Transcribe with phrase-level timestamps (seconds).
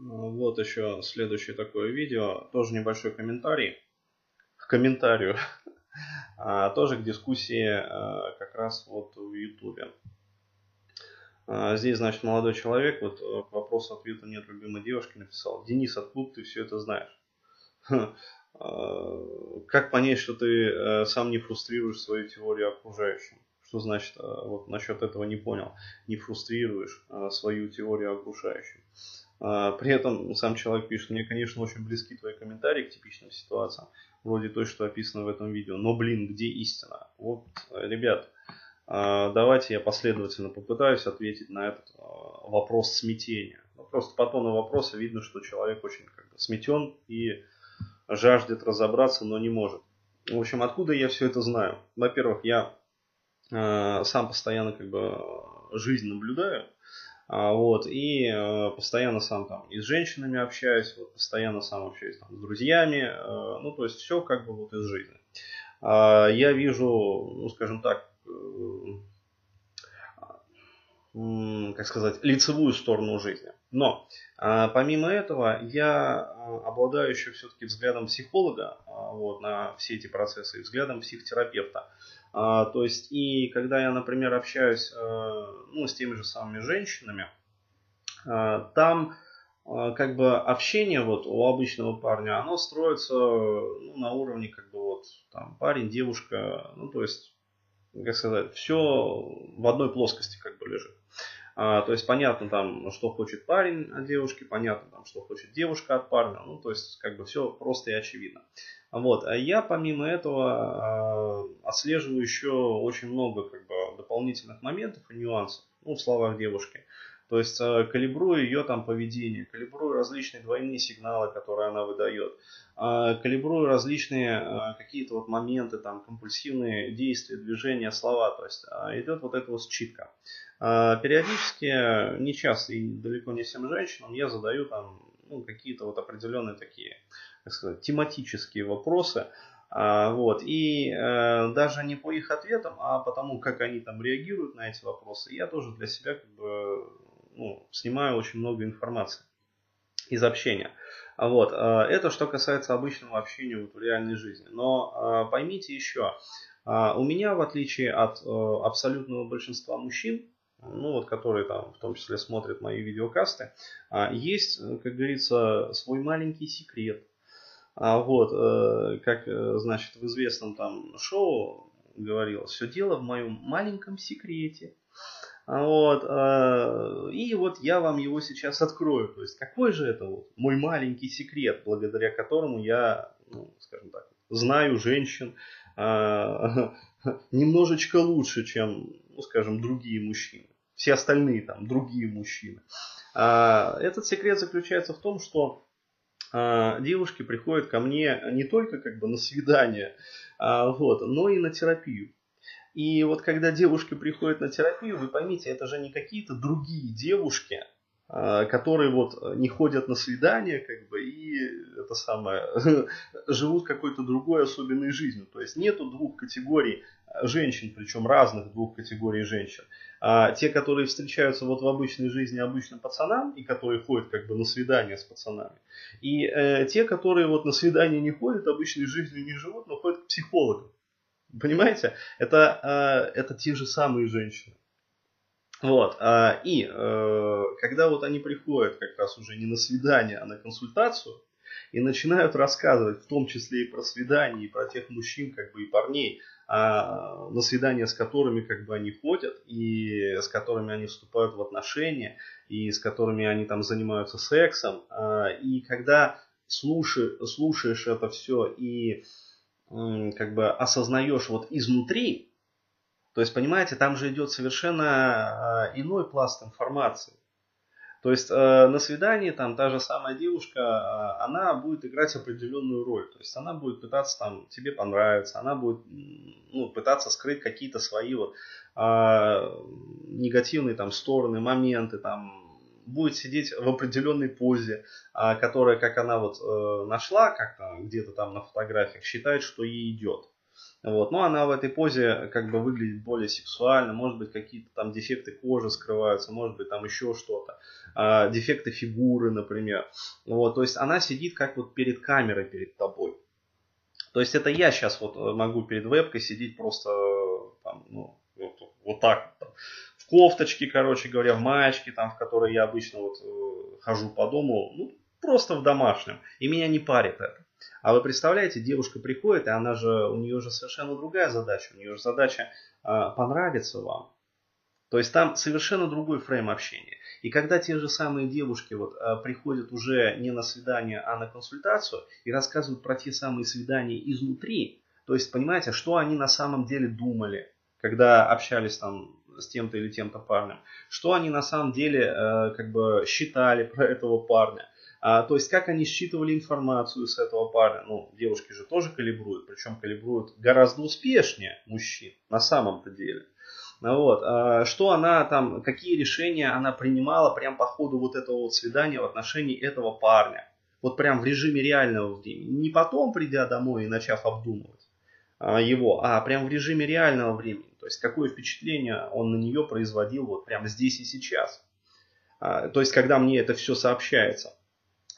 [0.00, 3.76] Вот еще следующее такое видео, тоже небольшой комментарий,
[4.56, 5.36] к комментарию,
[6.38, 9.88] а, тоже к дискуссии а, как раз вот в Ютубе.
[11.48, 15.64] А, здесь, значит, молодой человек, вот э, к вопросу ответа нет любимой девушки написал.
[15.64, 17.10] Денис, откуда ты все это знаешь?
[19.68, 23.38] Как понять, что ты э, сам не фрустрируешь свою теорию окружающим?
[23.62, 25.72] Что значит, э, вот насчет этого не понял,
[26.06, 28.80] не фрустрируешь свою теорию окружающим?
[29.38, 33.88] При этом сам человек пишет, мне, конечно, очень близки твои комментарии к типичным ситуациям,
[34.24, 35.76] вроде той, что описано в этом видео.
[35.76, 37.06] Но, блин, где истина?
[37.18, 38.28] Вот, ребят,
[38.88, 43.60] давайте я последовательно попытаюсь ответить на этот вопрос смятения.
[43.76, 47.44] Ну, просто по тону вопроса видно, что человек очень как бы сметен и
[48.08, 49.82] жаждет разобраться, но не может.
[50.28, 51.78] В общем, откуда я все это знаю?
[51.96, 52.74] Во-первых, я
[53.50, 55.22] э, сам постоянно как бы
[55.72, 56.66] жизнь наблюдаю, а,
[57.28, 62.28] вот, и э, постоянно сам там и с женщинами общаюсь, вот, постоянно сам общаюсь там,
[62.34, 65.14] с друзьями, э, ну, то есть все как бы вот из жизни.
[65.82, 66.86] Э, я вижу,
[67.36, 68.30] ну, скажем так, э,
[71.76, 73.50] как сказать, лицевую сторону жизни.
[73.72, 79.96] Но а, помимо этого, я а, обладаю еще все-таки взглядом психолога а, вот, на все
[79.96, 81.88] эти процессы и взглядом психотерапевта.
[82.32, 87.26] То есть, и когда я, например, общаюсь ну, с теми же самыми женщинами,
[88.24, 89.16] там
[89.64, 95.04] как бы общение вот у обычного парня, оно строится ну, на уровне как бы вот
[95.32, 97.34] там парень, девушка, ну то есть,
[97.94, 98.76] как сказать, все
[99.56, 100.92] в одной плоскости как бы лежит.
[101.60, 105.96] А, то есть понятно там, что хочет парень от девушки, понятно там, что хочет девушка
[105.96, 106.40] от парня.
[106.46, 108.42] Ну, то есть как бы все просто и очевидно.
[108.92, 109.24] Вот.
[109.24, 115.64] А я помимо этого э, отслеживаю еще очень много как бы, дополнительных моментов и нюансов
[115.84, 116.84] ну, в словах девушки.
[117.28, 122.32] То есть э, калибрую ее там поведение, калибрую различные двойные сигналы, которые она выдает,
[122.76, 128.30] э, калибрую различные э, какие-то вот моменты, там компульсивные действия, движения, слова.
[128.30, 128.64] То есть
[129.02, 130.10] идет вот эта вот считка.
[130.58, 136.56] Периодически, не часто и далеко не всем женщинам, я задаю там ну, какие-то вот определенные
[136.56, 136.96] такие,
[137.44, 139.26] как сказать, тематические вопросы.
[139.70, 140.42] Вот.
[140.42, 144.82] И э, даже не по их ответам, а потому, как они там реагируют на эти
[144.82, 146.88] вопросы, я тоже для себя как бы
[147.38, 149.24] ну, снимаю очень много информации
[150.08, 150.70] из общения.
[151.16, 151.52] Вот.
[151.52, 154.48] Э, это что касается обычного общения вот в реальной жизни.
[154.50, 156.14] Но э, поймите еще,
[156.66, 160.28] у меня, в отличие от абсолютного большинства мужчин,
[160.60, 163.52] ну вот, которые там в том числе смотрят мои видеокасты,
[164.12, 167.08] есть, как говорится, свой маленький секрет.
[167.80, 173.38] А вот, э, как, э, значит, в известном там шоу говорилось, все дело в моем
[173.40, 174.74] маленьком секрете.
[175.48, 179.08] А вот, э, и вот я вам его сейчас открою.
[179.08, 184.06] То есть, какой же это вот мой маленький секрет, благодаря которому я, ну, скажем так,
[184.28, 185.36] знаю женщин
[185.74, 186.74] а,
[187.32, 190.50] немножечко лучше, чем, ну, скажем, другие мужчины.
[190.74, 192.60] Все остальные там, другие мужчины.
[193.14, 195.66] А, этот секрет заключается в том, что
[196.30, 199.96] а, девушки приходят ко мне не только как бы на свидание,
[200.38, 202.12] вот, но и на терапию.
[202.78, 207.64] И вот когда девушки приходят на терапию, вы поймите, это же не какие-то другие девушки,
[208.06, 211.40] которые вот не ходят на свидание, как бы, и
[211.76, 212.46] это самое,
[213.26, 215.26] живут какой-то другой особенной жизнью.
[215.26, 216.84] То есть нету двух категорий
[217.24, 219.64] женщин, причем разных двух категорий женщин.
[220.00, 224.36] А те, которые встречаются вот в обычной жизни обычным пацанам, и которые ходят как бы
[224.36, 225.58] на свидание с пацанами,
[226.00, 230.02] и э, те, которые вот на свидание не ходят, обычной жизнью не живут, но ходят
[230.02, 230.70] к психологам.
[231.40, 231.94] Понимаете?
[232.18, 234.56] Это, э, это те же самые женщины.
[235.62, 235.96] Вот.
[236.00, 240.36] Э, и э, когда вот они приходят как раз уже не на свидание, а на
[240.36, 241.20] консультацию,
[241.72, 245.62] и начинают рассказывать, в том числе и про свидания, и про тех мужчин, как бы
[245.62, 250.86] и парней, а, на свидания с которыми как бы они ходят, и с которыми они
[250.86, 252.16] вступают в отношения,
[252.48, 254.84] и с которыми они там занимаются сексом.
[254.88, 259.04] А, и когда слушаешь, слушаешь это все и
[259.70, 262.28] как бы осознаешь вот изнутри,
[263.18, 264.84] то есть, понимаете, там же идет совершенно
[265.64, 267.14] а, иной пласт информации.
[268.00, 272.84] То есть э, на свидании там та же самая девушка, э, она будет играть определенную
[272.84, 273.10] роль.
[273.10, 278.14] То есть она будет пытаться там тебе понравиться, она будет ну, пытаться скрыть какие-то свои
[278.14, 278.34] вот
[278.76, 278.80] э,
[280.06, 282.47] негативные там стороны, моменты, там
[282.88, 288.34] будет сидеть в определенной позе, э, которая, как она вот э, нашла как-то где-то там
[288.34, 290.28] на фотографиях, считает, что ей идет.
[290.82, 291.10] Вот.
[291.10, 295.32] Но она в этой позе как бы выглядит более сексуально, может быть какие-то там дефекты
[295.32, 297.58] кожи скрываются, может быть там еще что-то,
[297.94, 299.86] а, дефекты фигуры, например.
[300.24, 300.54] Вот.
[300.54, 303.16] То есть она сидит как вот перед камерой перед тобой.
[304.12, 306.90] То есть это я сейчас вот могу перед вебкой сидеть просто
[307.62, 308.54] там, ну, вот,
[308.84, 309.37] вот так
[310.08, 314.72] кофточке, короче говоря, в маечке, там, в которой я обычно вот э, хожу по дому,
[314.76, 316.18] ну, просто в домашнем.
[316.38, 317.44] И меня не парит это.
[317.82, 321.72] А вы представляете, девушка приходит, и она же, у нее же совершенно другая задача.
[321.74, 322.48] У нее же задача э,
[323.16, 324.12] понравиться вам.
[324.90, 326.96] То есть там совершенно другой фрейм общения.
[327.20, 331.26] И когда те же самые девушки вот, э, приходят уже не на свидание, а на
[331.26, 336.64] консультацию и рассказывают про те самые свидания изнутри, то есть понимаете, что они на самом
[336.64, 340.58] деле думали, когда общались там с тем-то или тем-то парнем,
[340.88, 344.68] что они на самом деле э, как бы считали про этого парня,
[345.00, 347.84] а, то есть, как они считывали информацию с этого парня.
[347.86, 353.24] Ну, девушки же тоже калибруют, причем калибруют гораздо успешнее мужчин на самом-то деле.
[353.80, 354.22] Ну вот.
[354.24, 359.00] А, что она там, какие решения она принимала прям по ходу вот этого вот свидания
[359.00, 360.48] в отношении этого парня.
[360.82, 362.50] Вот прям в режиме реального времени.
[362.50, 364.88] Не потом, придя домой и начав обдумывать
[365.38, 367.67] а, его, а прям в режиме реального времени.
[367.88, 371.64] Есть, какое впечатление он на нее производил вот прямо здесь и сейчас.
[372.38, 374.54] А, то есть, когда мне это все сообщается.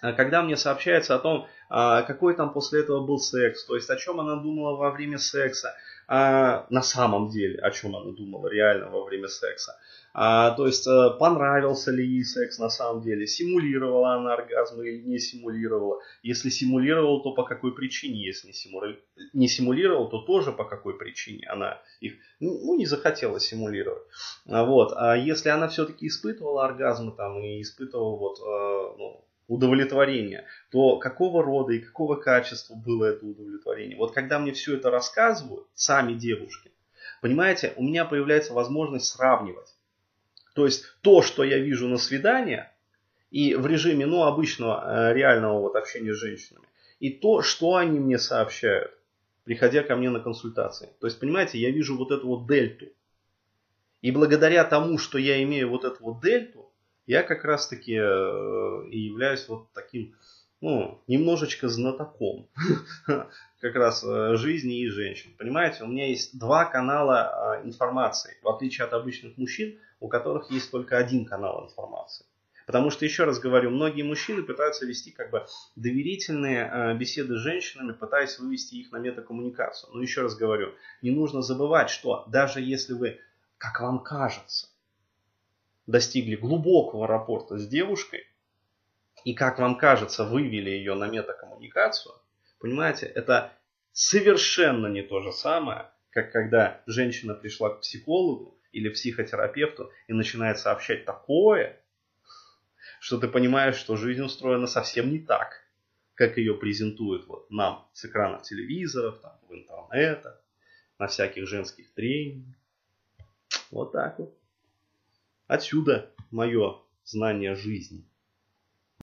[0.01, 3.91] А когда мне сообщается о том, а, какой там после этого был секс, то есть
[3.91, 5.75] о чем она думала во время секса,
[6.09, 9.79] на самом деле, о чем она думала реально во время секса.
[10.13, 15.03] А, то есть, э, понравился ли ей секс на самом деле, симулировала она оргазм или
[15.03, 16.01] не симулировала.
[16.23, 18.25] Если симулировала, то по какой причине.
[18.25, 18.99] Если не, симули...
[19.33, 24.03] не симулировала, то тоже по какой причине она их ну, не захотела симулировать.
[24.47, 24.93] Вот.
[24.97, 31.43] А если она все-таки испытывала оргазмы там и испытывала вот, э, ну, удовлетворение, то какого
[31.43, 33.97] рода и какого качества было это удовлетворение.
[33.97, 36.71] Вот когда мне все это рассказывают, сами девушки,
[37.21, 39.75] понимаете, у меня появляется возможность сравнивать.
[40.55, 42.65] То есть то, что я вижу на свидании,
[43.31, 46.67] и в режиме ну, обычного э, реального вот, общения с женщинами,
[46.99, 48.93] и то, что они мне сообщают,
[49.45, 50.91] приходя ко мне на консультации.
[51.01, 52.87] То есть, понимаете, я вижу вот эту вот дельту.
[54.03, 56.71] И благодаря тому, что я имею вот эту вот дельту,
[57.07, 60.15] я как раз таки э, и являюсь вот таким,
[60.61, 62.49] ну, немножечко знатоком
[63.61, 65.31] как раз э, жизни и женщин.
[65.39, 70.71] Понимаете, у меня есть два канала информации, в отличие от обычных мужчин, у которых есть
[70.71, 72.27] только один канал информации.
[72.67, 77.41] Потому что, еще раз говорю, многие мужчины пытаются вести как бы доверительные э, беседы с
[77.41, 79.93] женщинами, пытаясь вывести их на метакоммуникацию.
[79.93, 83.19] Но еще раз говорю, не нужно забывать, что даже если вы,
[83.59, 84.69] как вам кажется,
[85.87, 88.25] достигли глубокого рапорта с девушкой,
[89.25, 92.15] и, как вам кажется, вывели ее на метакоммуникацию,
[92.61, 93.53] понимаете, это
[93.93, 100.59] совершенно не то же самое, как когда женщина пришла к психологу или психотерапевту и начинает
[100.59, 101.81] сообщать такое,
[103.01, 105.61] что ты понимаешь, что жизнь устроена совсем не так,
[106.15, 110.43] как ее презентуют вот нам с экранов телевизоров, там, в интернетах,
[110.99, 112.55] на всяких женских тренингах.
[113.71, 114.37] Вот так вот.
[115.47, 118.05] Отсюда мое знание жизни.